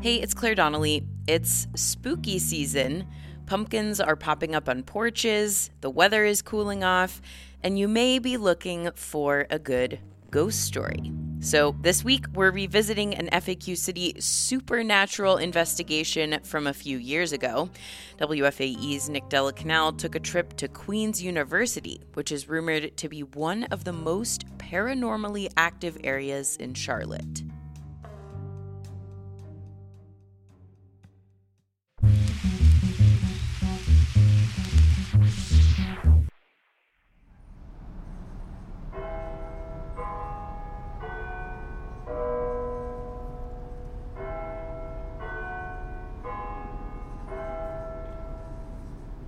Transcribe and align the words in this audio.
Hey, 0.00 0.14
it's 0.20 0.32
Claire 0.32 0.54
Donnelly. 0.54 1.04
It's 1.26 1.66
spooky 1.74 2.38
season. 2.38 3.04
Pumpkins 3.46 3.98
are 4.00 4.14
popping 4.14 4.54
up 4.54 4.68
on 4.68 4.84
porches, 4.84 5.70
the 5.80 5.90
weather 5.90 6.24
is 6.24 6.40
cooling 6.40 6.84
off, 6.84 7.20
and 7.64 7.76
you 7.76 7.88
may 7.88 8.20
be 8.20 8.36
looking 8.36 8.92
for 8.94 9.48
a 9.50 9.58
good 9.58 9.98
ghost 10.30 10.60
story. 10.60 11.10
So, 11.40 11.74
this 11.80 12.04
week 12.04 12.26
we're 12.32 12.52
revisiting 12.52 13.12
an 13.16 13.28
FAQ 13.32 13.76
City 13.76 14.14
supernatural 14.20 15.38
investigation 15.38 16.38
from 16.44 16.68
a 16.68 16.72
few 16.72 16.98
years 16.98 17.32
ago. 17.32 17.68
WFAE's 18.20 19.08
Nick 19.08 19.28
de 19.28 19.42
la 19.42 19.50
Canal 19.50 19.92
took 19.94 20.14
a 20.14 20.20
trip 20.20 20.56
to 20.58 20.68
Queens 20.68 21.20
University, 21.20 22.00
which 22.14 22.30
is 22.30 22.48
rumored 22.48 22.96
to 22.98 23.08
be 23.08 23.24
one 23.24 23.64
of 23.64 23.82
the 23.82 23.92
most 23.92 24.46
paranormally 24.58 25.48
active 25.56 25.98
areas 26.04 26.54
in 26.58 26.72
Charlotte. 26.72 27.42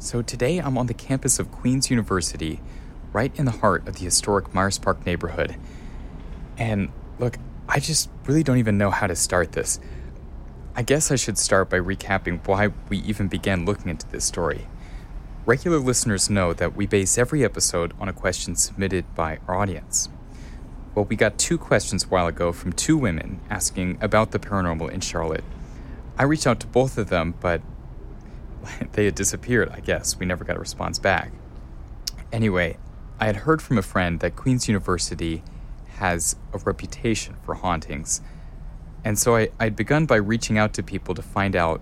So 0.03 0.23
today 0.23 0.57
I'm 0.57 0.79
on 0.79 0.87
the 0.87 0.95
campus 0.95 1.39
of 1.39 1.53
Queens 1.53 1.91
University, 1.91 2.63
right 3.13 3.31
in 3.39 3.45
the 3.45 3.51
heart 3.51 3.87
of 3.87 3.97
the 3.97 4.05
historic 4.05 4.55
Myers 4.55 4.79
Park 4.79 5.05
neighborhood. 5.05 5.57
And 6.57 6.91
look, 7.19 7.37
I 7.69 7.81
just 7.81 8.09
really 8.25 8.43
don't 8.43 8.57
even 8.57 8.79
know 8.79 8.91
how 8.91 9.09
to 9.09 9.15
start 9.15 9.53
this. 9.53 9.79
I 10.75 10.81
guess 10.81 11.11
I 11.11 11.17
should 11.17 11.37
start 11.37 11.69
by 11.69 11.81
recapping 11.81 12.47
why 12.49 12.69
we 12.89 13.01
even 13.01 13.29
began 13.29 13.67
looking 13.67 13.91
into 13.91 14.09
this 14.09 14.25
story. 14.25 14.69
Regular 15.45 15.79
listeners 15.79 16.31
know 16.31 16.55
that 16.55 16.75
we 16.75 16.87
base 16.87 17.19
every 17.19 17.45
episode 17.45 17.93
on 18.01 18.09
a 18.09 18.15
question 18.15 18.57
submitted 18.57 19.15
by 19.15 19.39
our 19.47 19.57
audience. 19.57 20.09
Well, 20.95 21.05
we 21.05 21.15
got 21.15 21.37
two 21.37 21.59
questions 21.59 22.05
a 22.05 22.09
while 22.09 22.27
ago 22.27 22.53
from 22.53 22.73
two 22.73 22.97
women 22.97 23.43
asking 23.51 23.99
about 24.01 24.31
the 24.31 24.39
paranormal 24.39 24.91
in 24.93 25.01
Charlotte. 25.01 25.45
I 26.17 26.23
reached 26.23 26.47
out 26.47 26.59
to 26.61 26.67
both 26.67 26.97
of 26.97 27.11
them, 27.11 27.35
but 27.39 27.61
they 28.93 29.05
had 29.05 29.15
disappeared, 29.15 29.71
I 29.71 29.81
guess. 29.81 30.19
We 30.19 30.27
never 30.27 30.45
got 30.45 30.57
a 30.57 30.61
response 30.61 30.99
back. 30.99 31.33
Anyway, 32.33 32.77
I 33.19 33.27
had 33.27 33.37
heard 33.37 33.61
from 33.61 33.79
a 33.79 33.83
friend 33.83 34.21
that 34.21 34.37
Queens 34.37 34.69
University 34.69 35.43
has 35.97 36.37
a 36.53 36.59
reputation 36.59 37.37
for 37.45 37.55
hauntings. 37.55 38.21
And 39.05 39.19
so 39.19 39.37
I, 39.37 39.51
I'd 39.59 39.77
begun 39.77 40.07
by 40.07 40.17
reaching 40.17 40.59
out 40.59 40.73
to 40.75 40.83
people 40.83 41.15
to 41.15 41.23
find 41.23 41.57
out 41.57 41.81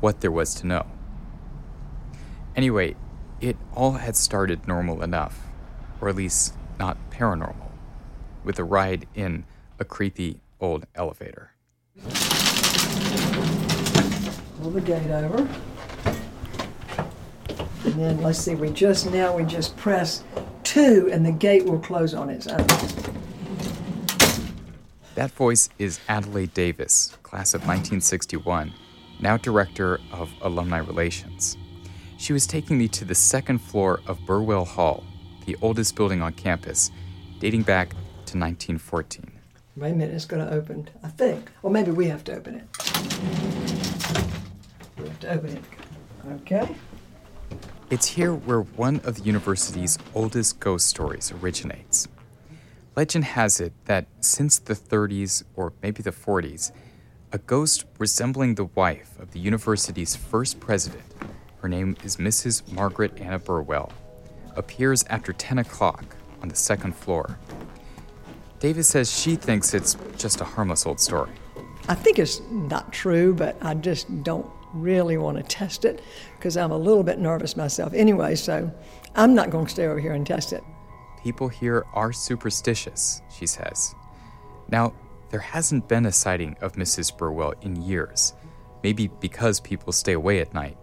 what 0.00 0.20
there 0.20 0.30
was 0.30 0.54
to 0.56 0.66
know. 0.66 0.86
Anyway, 2.54 2.96
it 3.40 3.56
all 3.74 3.92
had 3.92 4.16
started 4.16 4.66
normal 4.66 5.02
enough, 5.02 5.38
or 6.00 6.08
at 6.08 6.16
least 6.16 6.54
not 6.78 6.96
paranormal, 7.10 7.70
with 8.44 8.58
a 8.58 8.64
ride 8.64 9.06
in 9.14 9.44
a 9.78 9.84
creepy 9.84 10.40
old 10.60 10.86
elevator. 10.94 11.52
Pull 14.60 14.70
the 14.70 14.80
gate 14.80 15.10
over. 15.10 15.48
And 17.96 18.04
then, 18.04 18.22
let's 18.22 18.38
see, 18.38 18.54
we 18.54 18.68
just, 18.68 19.10
now 19.10 19.34
we 19.34 19.42
just 19.44 19.74
press 19.78 20.22
two 20.64 21.08
and 21.10 21.24
the 21.24 21.32
gate 21.32 21.64
will 21.64 21.78
close 21.78 22.12
on 22.12 22.28
its 22.28 22.46
own. 22.46 22.66
That 25.14 25.30
voice 25.30 25.70
is 25.78 25.98
Adelaide 26.06 26.52
Davis, 26.52 27.16
class 27.22 27.54
of 27.54 27.62
1961, 27.62 28.74
now 29.18 29.38
director 29.38 29.98
of 30.12 30.30
alumni 30.42 30.76
relations. 30.76 31.56
She 32.18 32.34
was 32.34 32.46
taking 32.46 32.76
me 32.76 32.86
to 32.88 33.06
the 33.06 33.14
second 33.14 33.62
floor 33.62 34.02
of 34.06 34.20
Burwell 34.26 34.66
Hall, 34.66 35.02
the 35.46 35.56
oldest 35.62 35.96
building 35.96 36.20
on 36.20 36.34
campus, 36.34 36.90
dating 37.40 37.62
back 37.62 37.92
to 37.92 38.36
1914. 38.36 39.32
Wait 39.74 39.90
a 39.90 39.94
minute, 39.94 40.14
it's 40.14 40.26
going 40.26 40.46
to 40.46 40.52
open, 40.52 40.90
I 41.02 41.08
think. 41.08 41.50
Or 41.62 41.70
maybe 41.70 41.92
we 41.92 42.08
have 42.08 42.24
to 42.24 42.36
open 42.36 42.56
it. 42.56 42.64
We 44.98 45.08
have 45.08 45.20
to 45.20 45.32
open 45.32 45.56
it. 45.56 45.64
Okay. 46.42 46.76
It's 47.88 48.08
here 48.08 48.34
where 48.34 48.62
one 48.62 49.00
of 49.04 49.14
the 49.14 49.22
university's 49.22 49.96
oldest 50.12 50.58
ghost 50.58 50.88
stories 50.88 51.30
originates. 51.30 52.08
Legend 52.96 53.24
has 53.24 53.60
it 53.60 53.72
that 53.84 54.08
since 54.18 54.58
the 54.58 54.74
30s 54.74 55.44
or 55.54 55.72
maybe 55.84 56.02
the 56.02 56.10
40s, 56.10 56.72
a 57.30 57.38
ghost 57.38 57.84
resembling 58.00 58.56
the 58.56 58.64
wife 58.64 59.16
of 59.20 59.30
the 59.30 59.38
university's 59.38 60.16
first 60.16 60.58
president, 60.58 61.04
her 61.58 61.68
name 61.68 61.96
is 62.02 62.16
Mrs. 62.16 62.72
Margaret 62.72 63.20
Anna 63.20 63.38
Burwell, 63.38 63.92
appears 64.56 65.04
after 65.04 65.32
10 65.32 65.58
o'clock 65.58 66.16
on 66.42 66.48
the 66.48 66.56
second 66.56 66.96
floor. 66.96 67.38
Davis 68.58 68.88
says 68.88 69.16
she 69.16 69.36
thinks 69.36 69.74
it's 69.74 69.96
just 70.18 70.40
a 70.40 70.44
harmless 70.44 70.86
old 70.86 70.98
story. 70.98 71.30
I 71.88 71.94
think 71.94 72.18
it's 72.18 72.40
not 72.50 72.92
true, 72.92 73.32
but 73.32 73.56
I 73.62 73.74
just 73.74 74.24
don't 74.24 74.50
really 74.72 75.16
want 75.16 75.36
to 75.36 75.42
test 75.42 75.84
it 75.84 76.02
because 76.36 76.56
I'm 76.56 76.72
a 76.72 76.76
little 76.76 77.02
bit 77.02 77.18
nervous 77.18 77.56
myself 77.56 77.92
anyway, 77.94 78.34
so 78.34 78.70
I'm 79.14 79.34
not 79.34 79.50
going 79.50 79.66
to 79.66 79.70
stay 79.70 79.86
over 79.86 80.00
here 80.00 80.12
and 80.12 80.26
test 80.26 80.52
it. 80.52 80.62
People 81.22 81.48
here 81.48 81.84
are 81.94 82.12
superstitious, 82.12 83.22
she 83.36 83.46
says. 83.46 83.94
Now, 84.68 84.94
there 85.30 85.40
hasn't 85.40 85.88
been 85.88 86.06
a 86.06 86.12
sighting 86.12 86.56
of 86.60 86.72
Mrs. 86.72 87.16
Burwell 87.16 87.54
in 87.62 87.82
years, 87.82 88.32
maybe 88.82 89.08
because 89.20 89.60
people 89.60 89.92
stay 89.92 90.12
away 90.12 90.40
at 90.40 90.54
night. 90.54 90.76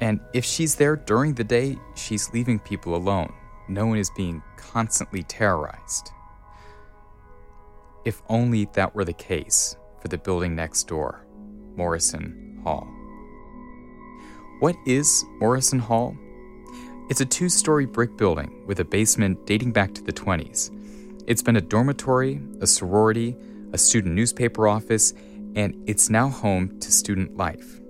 And 0.00 0.20
if 0.34 0.44
she's 0.44 0.74
there 0.74 0.96
during 0.96 1.34
the 1.34 1.44
day, 1.44 1.78
she's 1.94 2.32
leaving 2.32 2.58
people 2.58 2.94
alone. 2.94 3.32
No 3.68 3.86
one 3.86 3.98
is 3.98 4.10
being 4.16 4.42
constantly 4.56 5.22
terrorized. 5.22 6.10
If 8.04 8.22
only 8.28 8.66
that 8.74 8.94
were 8.94 9.04
the 9.04 9.12
case 9.12 9.76
for 10.00 10.08
the 10.08 10.18
building 10.18 10.54
next 10.54 10.84
door, 10.84 11.26
Morrison 11.74 12.45
Hall. 12.66 12.88
What 14.58 14.74
is 14.86 15.24
Morrison 15.38 15.78
Hall? 15.78 16.16
It's 17.08 17.20
a 17.20 17.24
two 17.24 17.48
story 17.48 17.86
brick 17.86 18.16
building 18.16 18.64
with 18.66 18.80
a 18.80 18.84
basement 18.84 19.46
dating 19.46 19.70
back 19.70 19.94
to 19.94 20.02
the 20.02 20.12
20s. 20.12 20.72
It's 21.28 21.42
been 21.42 21.54
a 21.54 21.60
dormitory, 21.60 22.40
a 22.60 22.66
sorority, 22.66 23.36
a 23.72 23.78
student 23.78 24.16
newspaper 24.16 24.66
office, 24.66 25.12
and 25.54 25.80
it's 25.86 26.10
now 26.10 26.28
home 26.28 26.76
to 26.80 26.90
student 26.90 27.36
life. 27.36 27.80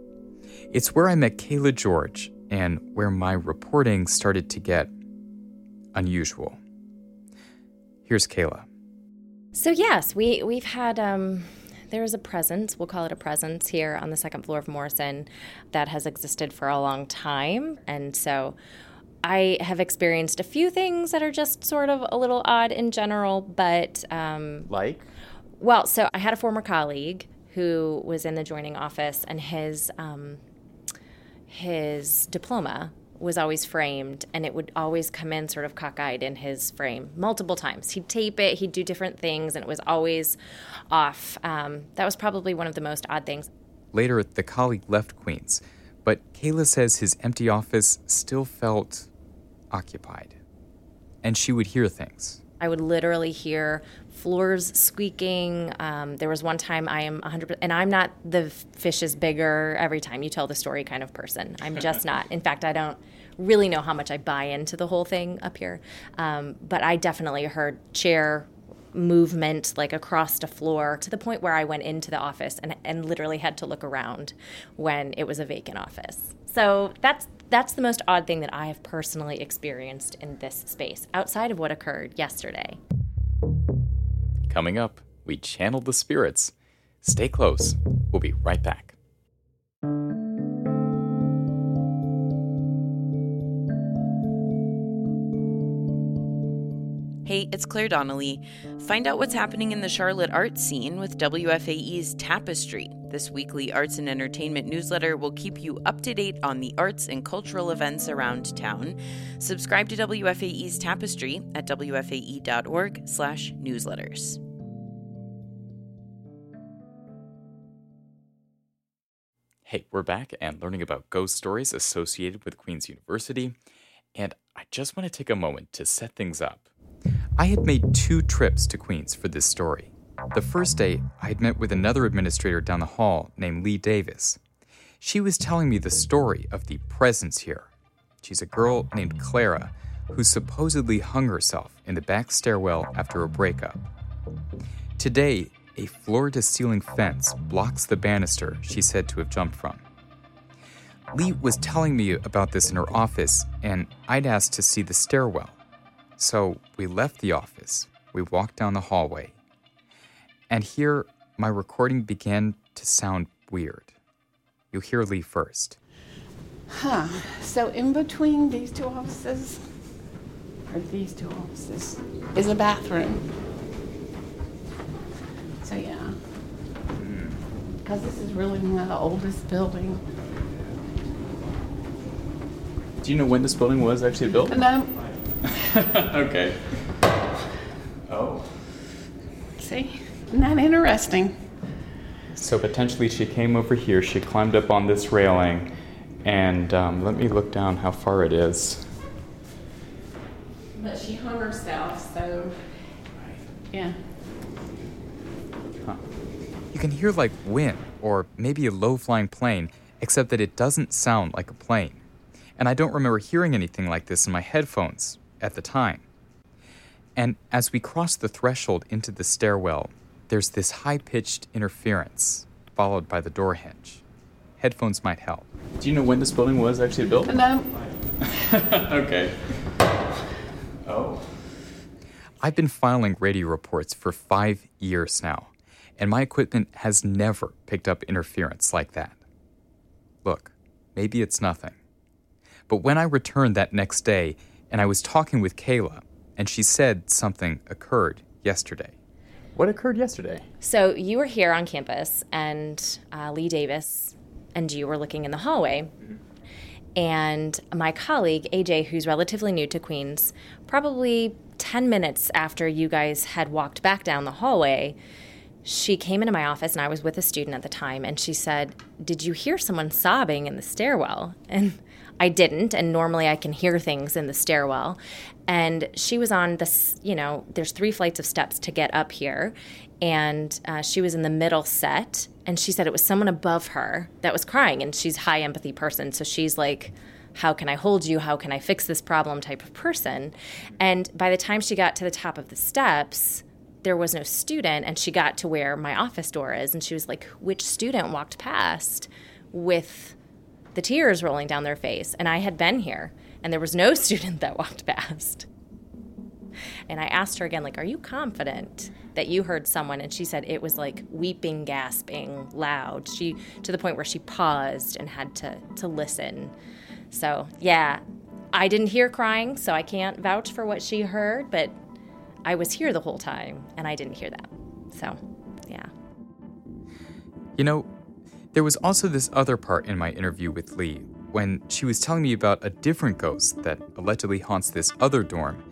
It's 0.75 0.95
where 0.95 1.09
I 1.09 1.15
met 1.15 1.39
Kayla 1.39 1.75
George 1.75 2.31
and 2.51 2.79
where 2.93 3.11
my 3.11 3.33
reporting 3.33 4.07
started 4.07 4.51
to 4.51 4.61
get 4.61 4.91
unusual. 5.95 6.59
Here's 8.05 8.27
Kayla. 8.27 8.65
So 9.53 9.71
yes, 9.71 10.15
we 10.15 10.43
we've 10.43 10.65
had 10.65 10.99
um, 10.99 11.45
there 11.91 12.05
is 12.05 12.15
a 12.15 12.19
presence. 12.19 12.79
We'll 12.79 12.87
call 12.87 13.05
it 13.05 13.13
a 13.13 13.17
presence 13.17 13.69
here 13.69 13.99
on 14.01 14.11
the 14.11 14.17
second 14.17 14.43
floor 14.43 14.59
of 14.59 14.69
Morrison 14.69 15.29
that 15.73 15.89
has 15.89 16.07
existed 16.07 16.53
for 16.53 16.69
a 16.69 16.81
long 16.81 17.07
time, 17.07 17.79
and 17.87 18.15
so 18.15 18.55
I 19.25 19.59
have 19.61 19.81
experienced 19.81 20.39
a 20.39 20.45
few 20.45 20.71
things 20.71 21.11
that 21.11 21.23
are 21.23 21.33
just 21.33 21.65
sort 21.65 21.91
of 21.91 22.07
a 22.13 22.17
little 22.17 22.43
odd 22.45 22.71
in 22.71 22.91
general, 22.91 23.41
but 23.41 24.05
um, 24.11 24.67
like, 24.69 25.01
well, 25.59 25.87
so 25.87 26.09
I 26.15 26.19
had 26.19 26.33
a 26.33 26.37
former 26.37 26.63
colleague 26.63 27.27
who 27.55 28.03
was 28.05 28.25
in 28.25 28.35
the 28.35 28.45
joining 28.45 28.77
office, 28.77 29.25
and 29.27 29.41
his 29.41 29.91
um, 29.99 30.39
his 31.47 32.27
diploma 32.27 32.93
was 33.19 33.39
always 33.39 33.65
framed 33.65 34.25
and 34.33 34.45
it 34.45 34.55
would 34.55 34.73
always 34.77 35.11
come 35.11 35.33
in 35.33 35.49
sort 35.49 35.65
of 35.65 35.75
cockeyed 35.75 36.23
in 36.23 36.37
his 36.37 36.71
frame 36.73 37.11
multiple 37.17 37.57
times. 37.57 37.93
He'd 37.93 38.09
tape 38.09 38.41
it, 38.41 38.59
he'd 38.59 38.73
do 38.73 38.83
different 38.83 39.19
things, 39.19 39.57
and 39.57 39.63
it 39.65 39.69
was 39.69 39.81
always 39.87 40.37
off. 40.91 41.39
Um, 41.43 41.85
that 41.95 42.05
was 42.05 42.17
probably 42.17 42.55
one 42.55 42.67
of 42.67 42.75
the 42.75 42.81
most 42.81 43.07
odd 43.09 43.27
things. 43.27 43.51
Later, 43.93 44.23
the 44.23 44.43
colleague 44.43 44.83
left 44.89 45.17
Queens, 45.17 45.63
but 46.05 46.21
Kayla 46.33 46.67
says 46.67 46.97
his 46.97 47.17
empty 47.21 47.49
office 47.49 47.99
still 48.07 48.45
felt 48.45 49.09
occupied. 49.71 50.35
And 51.23 51.37
she 51.37 51.51
would 51.51 51.69
hear 51.69 51.89
things. 51.89 52.43
I 52.61 52.69
would 52.69 52.81
literally 52.81 53.33
hear 53.33 53.83
floors 54.11 54.73
squeaking. 54.79 55.73
Um, 55.79 56.17
there 56.17 56.29
was 56.29 56.43
one 56.43 56.59
time 56.59 56.89
I 56.89 57.03
am 57.03 57.21
100%, 57.21 57.57
and 57.61 57.73
I'm 57.73 57.89
not 57.89 58.11
the 58.25 58.51
fish 58.51 59.03
is 59.03 59.15
bigger 59.15 59.77
every 59.79 60.01
time 60.01 60.23
you 60.23 60.31
tell 60.31 60.47
the 60.47 60.55
story 60.55 60.85
kind 60.85 61.03
of 61.03 61.13
person. 61.13 61.57
I'm 61.61 61.77
just 61.79 62.05
not. 62.05 62.31
In 62.31 62.41
fact, 62.41 62.65
I 62.65 62.73
don't 62.73 62.99
really 63.39 63.69
know 63.69 63.81
how 63.81 63.95
much 63.95 64.11
I 64.11 64.17
buy 64.17 64.45
into 64.45 64.77
the 64.77 64.87
whole 64.87 65.05
thing 65.05 65.39
up 65.43 65.59
here. 65.59 65.81
Um, 66.19 66.57
but 66.67 66.83
I 66.83 66.97
definitely 66.97 67.45
heard 67.45 67.79
chair 67.93 68.47
movement 68.95 69.75
like 69.77 69.93
across 69.93 70.39
the 70.39 70.47
floor 70.47 70.97
to 71.03 71.11
the 71.11 71.19
point 71.19 71.43
where 71.43 71.53
I 71.53 71.65
went 71.65 71.83
into 71.83 72.11
the 72.11 72.19
office 72.19 72.59
and, 72.63 72.75
and 72.85 73.05
literally 73.05 73.39
had 73.39 73.59
to 73.59 73.67
look 73.67 73.85
around 73.85 74.33
when 74.77 75.13
it 75.17 75.25
was 75.25 75.39
a 75.39 75.45
vacant 75.45 75.79
office. 75.79 76.35
So 76.47 76.95
that's 77.01 77.29
that's 77.49 77.75
the 77.75 77.83
most 77.83 78.03
odd 78.09 78.27
thing 78.27 78.41
that 78.41 78.53
I 78.53 78.67
have 78.67 78.83
personally 78.83 79.41
experienced 79.41 80.17
in 80.17 80.39
this 80.39 80.65
space 80.67 81.07
outside 81.15 81.53
of 81.53 81.59
what 81.61 81.71
occurred 81.71 82.15
yesterday. 82.17 82.79
Coming 84.49 84.79
up, 84.79 85.01
we 85.25 85.37
channeled 85.37 85.85
the 85.85 85.93
spirits. 85.93 86.53
Stay 87.03 87.29
close. 87.29 87.77
We'll 88.11 88.21
be 88.21 88.33
right 88.33 88.63
back. 88.63 88.96
Hey, 97.27 97.49
it's 97.51 97.67
Claire 97.67 97.89
Donnelly. 97.89 98.41
Find 98.87 99.09
out 99.09 99.19
what's 99.19 99.35
happening 99.35 99.73
in 99.73 99.81
the 99.81 99.89
Charlotte 99.89 100.31
art 100.31 100.57
scene 100.57 101.01
with 101.01 101.19
WFAE's 101.19 102.15
Tapestry. 102.15 102.89
This 103.11 103.33
weekly 103.33 103.73
arts 103.73 103.99
and 103.99 104.09
entertainment 104.09 104.69
newsletter 104.69 105.17
will 105.17 105.33
keep 105.33 105.61
you 105.61 105.81
up 105.87 106.03
to 106.03 106.15
date 106.15 106.37
on 106.45 106.61
the 106.61 106.73
arts 106.79 107.09
and 107.09 107.25
cultural 107.25 107.73
events 107.73 108.09
around 108.09 108.57
town. 108.57 109.01
Subscribe 109.41 109.89
to 109.89 109.97
WFAE's 109.97 110.79
Tapestry 110.79 111.43
at 111.57 111.67
wfae.org/newsletters. 111.67 114.39
Hey, 119.65 119.87
we're 119.91 120.05
back 120.05 120.33
and 120.41 120.63
learning 120.63 120.81
about 120.81 121.11
ghost 121.11 121.35
stories 121.35 121.75
associated 121.75 122.45
with 122.45 122.57
Queens 122.57 122.89
University, 122.89 123.55
and 124.15 124.33
I 124.55 124.63
just 124.71 124.97
want 124.97 125.13
to 125.13 125.19
take 125.19 125.29
a 125.29 125.35
moment 125.35 125.73
to 125.73 125.85
set 125.85 126.15
things 126.15 126.41
up. 126.41 126.69
I 127.39 127.47
had 127.47 127.67
made 127.67 127.95
two 127.95 128.23
trips 128.23 128.67
to 128.69 128.79
Queens 128.79 129.15
for 129.15 129.29
this 129.29 129.45
story. 129.45 129.91
The 130.35 130.41
first 130.41 130.79
day, 130.79 131.03
I 131.21 131.29
had 131.29 131.43
met 131.43 131.59
with 131.59 131.71
another 131.71 132.07
administrator 132.07 132.63
down 132.63 132.81
the 132.81 132.87
hall 132.87 133.31
named 133.37 133.63
Lee 133.63 133.77
Davis. 133.77 134.39
She 134.99 135.21
was 135.21 135.37
telling 135.37 135.69
me 135.69 135.77
the 135.77 135.91
story 135.91 136.49
of 136.51 136.67
the 136.67 136.79
presence 136.89 137.41
here. 137.41 137.65
She's 138.23 138.41
a 138.41 138.47
girl 138.47 138.89
named 138.95 139.21
Clara 139.21 139.71
who 140.11 140.25
supposedly 140.25 141.01
hung 141.01 141.29
herself 141.29 141.77
in 141.85 141.95
the 141.95 142.01
back 142.01 142.33
stairwell 142.33 142.87
after 142.97 143.23
a 143.23 143.29
breakup. 143.29 143.79
Today, 144.97 145.51
a 145.77 145.85
floor 145.85 146.31
to 146.31 146.41
ceiling 146.41 146.81
fence 146.81 147.35
blocks 147.35 147.85
the 147.85 147.97
banister 147.97 148.57
she 148.63 148.81
said 148.81 149.09
to 149.11 149.19
have 149.19 149.29
jumped 149.29 149.57
from. 149.57 149.79
Lee 151.15 151.33
was 151.33 151.59
telling 151.59 151.97
me 151.97 152.13
about 152.13 152.53
this 152.53 152.71
in 152.71 152.77
her 152.77 152.91
office, 152.97 153.45
and 153.63 153.87
I'd 154.09 154.27
asked 154.27 154.55
to 154.55 154.63
see 154.63 154.81
the 154.81 154.95
stairwell. 154.95 155.51
So 156.17 156.57
we 156.79 156.87
left 156.87 157.21
the 157.21 157.33
office, 157.33 157.89
we 158.15 158.23
walked 158.23 158.57
down 158.57 158.73
the 158.73 158.81
hallway, 158.81 159.33
and 160.49 160.65
here 160.65 161.05
my 161.37 161.49
recording 161.49 162.03
began 162.03 162.55
to 162.75 162.87
sound 162.87 163.27
weird. 163.51 163.93
You'll 164.73 164.81
hear 164.81 165.03
Lee 165.03 165.21
first. 165.21 165.77
Huh. 166.69 167.07
So 167.43 167.69
in 167.69 167.93
between 167.93 168.49
these 168.49 168.73
two 168.73 168.87
offices, 168.87 169.61
or 170.75 170.81
these 170.81 171.13
two 171.13 171.29
offices, 171.29 172.01
is 172.35 172.49
a 172.49 172.55
bathroom. 172.55 173.31
So 175.65 175.75
yeah. 175.75 175.97
Hmm. 175.97 177.29
Because 177.79 178.03
this 178.03 178.19
is 178.19 178.33
really 178.33 178.59
one 178.59 178.81
of 178.81 178.89
the 178.89 178.97
oldest 178.97 179.47
buildings. 179.49 180.01
Do 183.03 183.13
you 183.13 183.19
know 183.19 183.27
when 183.27 183.43
this 183.43 183.55
building 183.55 183.83
was 183.83 184.03
actually 184.03 184.33
built? 184.33 184.57
No, 184.57 184.85
okay. 186.15 186.57
Oh. 188.11 188.43
see? 189.59 190.01
Isn't 190.29 190.41
that 190.41 190.57
interesting? 190.57 191.37
So 192.35 192.59
potentially 192.59 193.11
she 193.11 193.27
came 193.27 193.57
over 193.57 193.75
here, 193.75 194.01
she 194.01 194.19
climbed 194.19 194.55
up 194.57 194.71
on 194.71 194.87
this 194.87 195.13
railing, 195.13 195.77
and 196.25 196.73
um, 196.73 197.05
let 197.05 197.17
me 197.17 197.29
look 197.29 197.53
down 197.53 197.77
how 197.77 197.91
far 197.91 198.25
it 198.25 198.33
is. 198.33 198.87
But 200.83 200.99
she 200.99 201.17
hung 201.17 201.39
herself, 201.39 202.15
so 202.15 202.51
yeah. 203.71 203.93
You 206.73 206.81
can 206.81 206.91
hear 206.91 207.13
like 207.13 207.33
wind 207.45 207.77
or 208.01 208.25
maybe 208.39 208.65
a 208.65 208.71
low 208.71 208.97
flying 208.97 209.29
plane, 209.29 209.71
except 210.01 210.31
that 210.31 210.41
it 210.41 210.57
doesn't 210.57 210.95
sound 210.95 211.35
like 211.35 211.51
a 211.51 211.55
plane. 211.55 212.01
And 212.59 212.67
I 212.67 212.73
don't 212.73 212.95
remember 212.95 213.19
hearing 213.19 213.55
anything 213.55 213.91
like 213.91 214.07
this 214.07 214.27
in 214.27 214.33
my 214.33 214.41
headphones 214.41 215.19
at 215.41 215.55
the 215.55 215.63
time. 215.63 216.01
And 217.17 217.37
as 217.51 217.73
we 217.73 217.81
cross 217.81 218.17
the 218.17 218.29
threshold 218.29 218.85
into 218.91 219.11
the 219.11 219.25
stairwell, 219.25 219.91
there's 220.29 220.51
this 220.51 220.71
high 220.71 220.99
pitched 220.99 221.49
interference, 221.55 222.47
followed 222.75 223.09
by 223.09 223.21
the 223.21 223.31
door 223.31 223.55
hinge. 223.55 224.03
Headphones 224.59 225.03
might 225.03 225.21
help. 225.21 225.47
Do 225.81 225.89
you 225.89 225.95
know 225.95 226.03
when 226.03 226.21
this 226.21 226.31
building 226.31 226.59
was 226.59 226.81
actually 226.81 227.09
built? 227.09 227.33
No, 227.33 227.65
okay. 228.53 229.33
Oh. 230.87 231.21
I've 232.43 232.55
been 232.55 232.69
filing 232.69 233.17
radio 233.19 233.47
reports 233.47 233.95
for 233.95 234.13
five 234.13 234.67
years 234.79 235.23
now, 235.23 235.49
and 235.99 236.11
my 236.11 236.21
equipment 236.21 236.69
has 236.77 237.05
never 237.05 237.53
picked 237.67 237.89
up 237.89 238.03
interference 238.05 238.73
like 238.73 238.93
that. 238.93 239.13
Look, 240.25 240.53
maybe 240.95 241.23
it's 241.23 241.41
nothing. 241.41 241.75
But 242.69 242.79
when 242.79 242.99
I 242.99 243.03
returned 243.05 243.55
that 243.57 243.73
next 243.73 244.03
day 244.03 244.37
and 244.71 244.81
I 244.81 244.87
was 244.87 245.03
talking 245.03 245.41
with 245.41 245.57
Kayla, 245.57 246.03
and 246.37 246.49
she 246.49 246.63
said 246.63 247.11
something 247.11 247.61
occurred 247.69 248.23
yesterday. 248.43 248.91
What 249.55 249.69
occurred 249.69 249.97
yesterday? 249.97 250.41
So 250.61 250.95
you 250.95 251.19
were 251.19 251.25
here 251.25 251.53
on 251.53 251.67
campus, 251.67 252.25
and 252.33 252.99
uh, 253.13 253.33
Lee 253.33 253.49
Davis 253.49 254.17
and 254.57 254.73
you 254.73 254.87
were 254.89 254.99
looking 254.99 255.25
in 255.27 255.31
the 255.31 255.37
hallway. 255.37 255.89
And 256.97 257.61
my 257.75 257.93
colleague, 257.93 258.49
AJ, 258.53 258.87
who's 258.87 259.07
relatively 259.07 259.53
new 259.53 259.67
to 259.67 259.79
Queens, 259.79 260.33
probably 260.67 261.37
10 261.59 261.91
minutes 261.91 262.31
after 262.35 262.67
you 262.67 262.89
guys 262.89 263.25
had 263.27 263.51
walked 263.51 263.83
back 263.83 264.03
down 264.03 264.25
the 264.25 264.31
hallway, 264.33 264.97
she 265.63 265.99
came 265.99 266.23
into 266.23 266.33
my 266.33 266.47
office 266.47 266.73
and 266.73 266.81
I 266.81 266.89
was 266.89 267.05
with 267.05 267.19
a 267.19 267.23
student 267.23 267.55
at 267.55 267.63
the 267.63 267.69
time 267.69 268.03
and 268.05 268.19
she 268.19 268.33
said, 268.33 268.75
Did 269.05 269.25
you 269.25 269.35
hear 269.35 269.59
someone 269.59 269.91
sobbing 269.91 270.47
in 270.47 270.57
the 270.57 270.63
stairwell? 270.63 271.35
And 271.49 271.79
I 272.19 272.29
didn't. 272.29 272.75
And 272.75 272.93
normally 272.93 273.29
I 273.29 273.37
can 273.37 273.53
hear 273.53 273.79
things 273.79 274.17
in 274.17 274.27
the 274.27 274.35
stairwell. 274.35 274.99
And 275.49 275.89
she 275.95 276.19
was 276.19 276.33
on 276.33 276.57
this, 276.57 276.99
you 277.03 277.15
know, 277.15 277.45
there's 277.55 277.73
three 277.73 277.93
flights 277.93 278.19
of 278.19 278.27
steps 278.27 278.59
to 278.61 278.71
get 278.71 278.93
up 278.95 279.13
here. 279.13 279.55
And 280.01 280.59
uh, 280.67 280.83
she 280.83 281.01
was 281.01 281.15
in 281.15 281.23
the 281.23 281.31
middle 281.31 281.63
set. 281.63 282.29
And 282.47 282.59
she 282.59 282.73
said 282.73 282.87
it 282.87 282.93
was 282.93 283.05
someone 283.05 283.29
above 283.29 283.69
her 283.69 284.09
that 284.23 284.33
was 284.33 284.45
crying. 284.45 284.83
And 284.83 284.95
she's 284.95 285.19
high 285.19 285.43
empathy 285.43 285.73
person. 285.73 286.13
So 286.13 286.25
she's 286.25 286.57
like, 286.57 286.93
how 287.35 287.53
can 287.53 287.69
I 287.69 287.75
hold 287.75 288.07
you? 288.07 288.19
How 288.19 288.37
can 288.37 288.51
I 288.51 288.59
fix 288.59 288.87
this 288.87 289.03
problem 289.03 289.41
type 289.41 289.63
of 289.63 289.75
person. 289.75 290.33
And 290.81 291.11
by 291.15 291.29
the 291.31 291.37
time 291.37 291.61
she 291.61 291.75
got 291.75 291.95
to 291.97 292.05
the 292.05 292.11
top 292.11 292.39
of 292.39 292.49
the 292.49 292.57
steps, 292.57 293.45
there 293.83 293.97
was 293.97 294.15
no 294.15 294.23
student. 294.23 294.87
And 294.87 294.99
she 294.99 295.11
got 295.11 295.37
to 295.39 295.49
where 295.49 295.77
my 295.77 295.95
office 295.95 296.31
door 296.31 296.55
is. 296.55 296.73
And 296.73 296.83
she 296.83 296.95
was 296.95 297.09
like, 297.09 297.25
which 297.41 297.63
student 297.63 298.11
walked 298.11 298.39
past 298.39 299.09
with 299.53 300.17
the 300.77 300.83
tears 300.83 301.23
rolling 301.23 301.49
down 301.49 301.65
their 301.65 301.75
face. 301.75 302.15
And 302.19 302.29
I 302.29 302.39
had 302.39 302.57
been 302.57 302.81
here, 302.81 303.13
and 303.43 303.53
there 303.53 303.59
was 303.59 303.75
no 303.75 303.95
student 304.07 304.41
that 304.41 304.57
walked 304.57 304.87
past. 304.87 305.47
And 306.89 307.01
I 307.01 307.07
asked 307.07 307.39
her 307.39 307.47
again, 307.47 307.63
like, 307.63 307.79
are 307.79 307.85
you 307.85 307.99
confident 307.99 308.91
that 309.15 309.27
you 309.27 309.43
heard 309.43 309.67
someone? 309.67 310.01
And 310.01 310.13
she 310.13 310.25
said 310.25 310.45
it 310.47 310.63
was 310.63 310.79
like 310.79 311.03
weeping, 311.11 311.65
gasping, 311.65 312.49
loud. 312.53 313.09
She 313.09 313.37
to 313.63 313.73
the 313.73 313.79
point 313.79 313.97
where 313.97 314.05
she 314.05 314.21
paused 314.21 314.97
and 314.99 315.09
had 315.09 315.35
to 315.37 315.59
to 315.77 315.89
listen. 315.89 316.51
So 317.11 317.47
yeah, 317.61 318.01
I 318.53 318.69
didn't 318.69 318.87
hear 318.87 319.11
crying, 319.11 319.57
so 319.57 319.73
I 319.73 319.83
can't 319.83 320.19
vouch 320.19 320.53
for 320.53 320.65
what 320.65 320.81
she 320.81 321.03
heard, 321.03 321.51
but 321.51 321.71
I 322.45 322.55
was 322.55 322.73
here 322.73 322.93
the 322.93 323.01
whole 323.01 323.19
time 323.19 323.67
and 323.77 323.87
I 323.87 323.95
didn't 323.95 324.15
hear 324.15 324.31
that. 324.31 324.49
So 324.93 325.15
yeah. 325.69 325.87
You 327.59 327.65
know, 327.65 327.85
there 328.57 328.65
was 328.65 328.77
also 328.77 329.07
this 329.07 329.29
other 329.35 329.59
part 329.59 329.85
in 329.85 329.99
my 329.99 330.13
interview 330.13 330.51
with 330.51 330.79
Lee 330.79 330.95
when 331.31 331.63
she 331.69 331.85
was 331.85 332.01
telling 332.01 332.23
me 332.23 332.33
about 332.33 332.59
a 332.65 332.71
different 332.71 333.19
ghost 333.19 333.63
that 333.63 333.79
allegedly 333.99 334.39
haunts 334.39 334.71
this 334.71 334.91
other 334.99 335.23
dorm. 335.23 335.63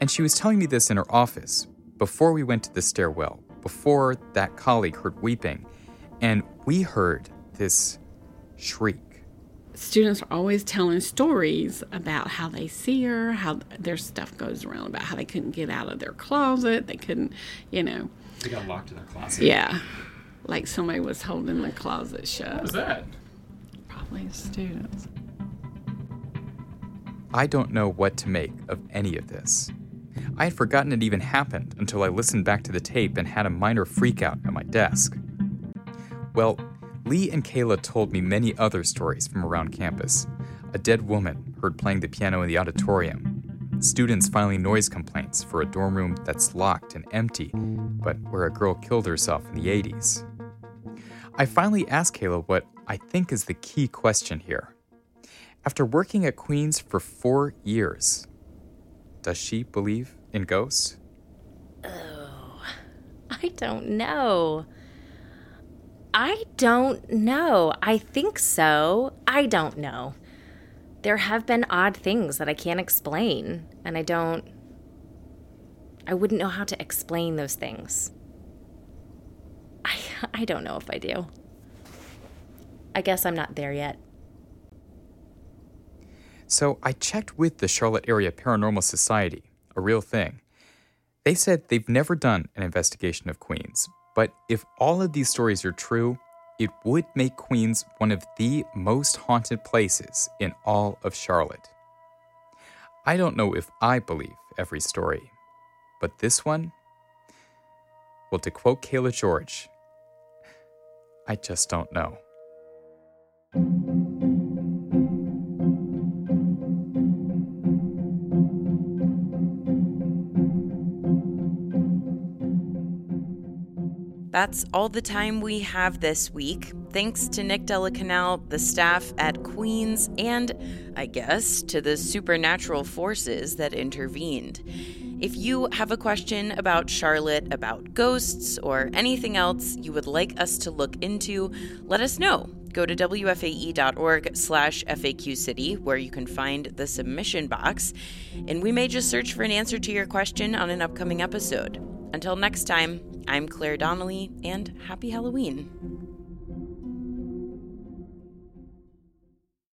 And 0.00 0.08
she 0.08 0.22
was 0.22 0.34
telling 0.34 0.60
me 0.60 0.66
this 0.66 0.90
in 0.90 0.96
her 0.96 1.12
office 1.12 1.66
before 1.98 2.32
we 2.32 2.44
went 2.44 2.62
to 2.62 2.72
the 2.72 2.82
stairwell, 2.82 3.42
before 3.62 4.14
that 4.34 4.56
colleague 4.56 4.94
heard 4.94 5.20
weeping. 5.20 5.66
And 6.20 6.44
we 6.66 6.82
heard 6.82 7.28
this 7.54 7.98
shriek. 8.56 9.24
Students 9.74 10.22
are 10.22 10.28
always 10.30 10.62
telling 10.62 11.00
stories 11.00 11.82
about 11.90 12.28
how 12.28 12.48
they 12.48 12.68
see 12.68 13.02
her, 13.02 13.32
how 13.32 13.58
their 13.80 13.96
stuff 13.96 14.36
goes 14.36 14.64
around 14.64 14.86
about 14.86 15.02
how 15.02 15.16
they 15.16 15.24
couldn't 15.24 15.50
get 15.50 15.68
out 15.68 15.92
of 15.92 15.98
their 15.98 16.12
closet, 16.12 16.86
they 16.86 16.96
couldn't, 16.96 17.32
you 17.72 17.82
know. 17.82 18.08
They 18.38 18.50
got 18.50 18.68
locked 18.68 18.90
in 18.90 18.98
their 18.98 19.06
closet. 19.06 19.42
Yeah. 19.42 19.80
Like 20.46 20.66
somebody 20.66 21.00
was 21.00 21.22
holding 21.22 21.62
the 21.62 21.70
closet 21.70 22.26
shut. 22.26 22.52
What 22.54 22.62
was 22.62 22.72
that? 22.72 23.04
Probably 23.88 24.28
students. 24.30 25.08
I 27.32 27.46
don't 27.46 27.70
know 27.70 27.88
what 27.88 28.16
to 28.18 28.28
make 28.28 28.52
of 28.68 28.80
any 28.90 29.16
of 29.16 29.28
this. 29.28 29.70
I 30.36 30.44
had 30.44 30.54
forgotten 30.54 30.92
it 30.92 31.02
even 31.02 31.20
happened 31.20 31.74
until 31.78 32.02
I 32.02 32.08
listened 32.08 32.44
back 32.44 32.62
to 32.64 32.72
the 32.72 32.80
tape 32.80 33.16
and 33.16 33.28
had 33.28 33.46
a 33.46 33.50
minor 33.50 33.84
freakout 33.84 34.44
at 34.44 34.52
my 34.52 34.62
desk. 34.64 35.16
Well, 36.34 36.58
Lee 37.04 37.30
and 37.30 37.44
Kayla 37.44 37.82
told 37.82 38.12
me 38.12 38.20
many 38.20 38.56
other 38.58 38.84
stories 38.84 39.28
from 39.28 39.44
around 39.44 39.70
campus. 39.70 40.26
A 40.72 40.78
dead 40.78 41.06
woman 41.06 41.54
heard 41.60 41.78
playing 41.78 42.00
the 42.00 42.08
piano 42.08 42.42
in 42.42 42.48
the 42.48 42.58
auditorium. 42.58 43.78
Students 43.80 44.28
filing 44.28 44.62
noise 44.62 44.88
complaints 44.88 45.42
for 45.42 45.62
a 45.62 45.66
dorm 45.66 45.96
room 45.96 46.16
that's 46.24 46.54
locked 46.54 46.94
and 46.94 47.04
empty, 47.12 47.50
but 47.54 48.16
where 48.30 48.44
a 48.44 48.50
girl 48.50 48.74
killed 48.74 49.06
herself 49.06 49.42
in 49.48 49.54
the 49.54 49.68
80s. 49.68 50.29
I 51.40 51.46
finally 51.46 51.88
asked 51.88 52.20
Kayla 52.20 52.44
what 52.48 52.66
I 52.86 52.98
think 52.98 53.32
is 53.32 53.46
the 53.46 53.54
key 53.54 53.88
question 53.88 54.40
here. 54.40 54.74
After 55.64 55.86
working 55.86 56.26
at 56.26 56.36
Queens 56.36 56.78
for 56.78 57.00
four 57.00 57.54
years, 57.64 58.26
does 59.22 59.38
she 59.38 59.62
believe 59.62 60.14
in 60.34 60.42
ghosts? 60.42 60.98
Oh, 61.82 62.62
I 63.30 63.52
don't 63.56 63.88
know. 63.88 64.66
I 66.12 66.44
don't 66.58 67.10
know. 67.10 67.72
I 67.82 67.96
think 67.96 68.38
so. 68.38 69.14
I 69.26 69.46
don't 69.46 69.78
know. 69.78 70.12
There 71.00 71.16
have 71.16 71.46
been 71.46 71.64
odd 71.70 71.96
things 71.96 72.36
that 72.36 72.50
I 72.50 72.54
can't 72.54 72.78
explain, 72.78 73.66
and 73.82 73.96
I 73.96 74.02
don't. 74.02 74.44
I 76.06 76.12
wouldn't 76.12 76.38
know 76.38 76.48
how 76.48 76.64
to 76.64 76.78
explain 76.82 77.36
those 77.36 77.54
things. 77.54 78.10
I, 80.34 80.44
don't 80.44 80.64
know 80.64 80.76
if 80.76 80.88
I 80.90 80.98
do. 80.98 81.26
I 82.94 83.02
guess 83.02 83.24
I'm 83.24 83.34
not 83.34 83.56
there 83.56 83.72
yet. 83.72 83.98
So 86.46 86.78
I 86.82 86.92
checked 86.92 87.38
with 87.38 87.58
the 87.58 87.68
Charlotte 87.68 88.06
Area 88.08 88.32
Paranormal 88.32 88.82
Society, 88.82 89.44
a 89.76 89.80
real 89.80 90.00
thing. 90.00 90.40
They 91.24 91.34
said 91.34 91.68
they've 91.68 91.88
never 91.88 92.16
done 92.16 92.48
an 92.56 92.62
investigation 92.62 93.30
of 93.30 93.38
Queens, 93.38 93.88
but 94.16 94.32
if 94.48 94.64
all 94.78 95.00
of 95.00 95.12
these 95.12 95.28
stories 95.28 95.64
are 95.64 95.72
true, 95.72 96.18
it 96.58 96.70
would 96.84 97.04
make 97.14 97.36
Queens 97.36 97.84
one 97.98 98.10
of 98.10 98.24
the 98.36 98.64
most 98.74 99.16
haunted 99.16 99.64
places 99.64 100.28
in 100.40 100.52
all 100.64 100.98
of 101.04 101.14
Charlotte. 101.14 101.68
I 103.06 103.16
don't 103.16 103.36
know 103.36 103.54
if 103.54 103.70
I 103.80 103.98
believe 103.98 104.34
every 104.58 104.80
story, 104.80 105.30
but 106.00 106.18
this 106.18 106.44
one, 106.44 106.72
well, 108.30 108.40
to 108.40 108.50
quote 108.50 108.82
Kayla 108.82 109.12
George, 109.14 109.68
I 111.30 111.36
just 111.36 111.68
don't 111.68 111.92
know. 111.92 112.18
That's 124.32 124.64
all 124.74 124.88
the 124.88 125.00
time 125.00 125.40
we 125.40 125.60
have 125.60 126.00
this 126.00 126.34
week. 126.34 126.72
Thanks 126.90 127.28
to 127.28 127.44
Nick 127.44 127.64
de 127.64 127.78
la 127.78 127.90
Canal, 127.90 128.38
the 128.48 128.58
staff 128.58 129.12
at 129.16 129.44
Queens, 129.44 130.10
and 130.18 130.52
I 130.96 131.06
guess 131.06 131.62
to 131.62 131.80
the 131.80 131.96
supernatural 131.96 132.82
forces 132.82 133.54
that 133.54 133.72
intervened. 133.72 134.62
If 135.20 135.36
you 135.36 135.68
have 135.72 135.90
a 135.90 135.98
question 135.98 136.52
about 136.52 136.88
Charlotte, 136.88 137.52
about 137.52 137.92
ghosts, 137.92 138.56
or 138.56 138.88
anything 138.94 139.36
else 139.36 139.76
you 139.76 139.92
would 139.92 140.06
like 140.06 140.40
us 140.40 140.56
to 140.58 140.70
look 140.70 140.96
into, 141.02 141.52
let 141.82 142.00
us 142.00 142.18
know. 142.18 142.48
Go 142.72 142.86
to 142.86 142.96
wfae.org 142.96 144.34
slash 144.34 144.82
FAQ 144.84 145.36
City, 145.36 145.76
where 145.76 145.98
you 145.98 146.10
can 146.10 146.26
find 146.26 146.66
the 146.76 146.86
submission 146.86 147.48
box, 147.48 147.92
and 148.48 148.62
we 148.62 148.72
may 148.72 148.88
just 148.88 149.10
search 149.10 149.34
for 149.34 149.42
an 149.42 149.50
answer 149.50 149.78
to 149.78 149.92
your 149.92 150.06
question 150.06 150.54
on 150.54 150.70
an 150.70 150.80
upcoming 150.80 151.20
episode. 151.20 151.76
Until 152.14 152.34
next 152.34 152.64
time, 152.64 153.22
I'm 153.28 153.46
Claire 153.46 153.76
Donnelly, 153.76 154.30
and 154.42 154.74
happy 154.86 155.10
Halloween. 155.10 156.09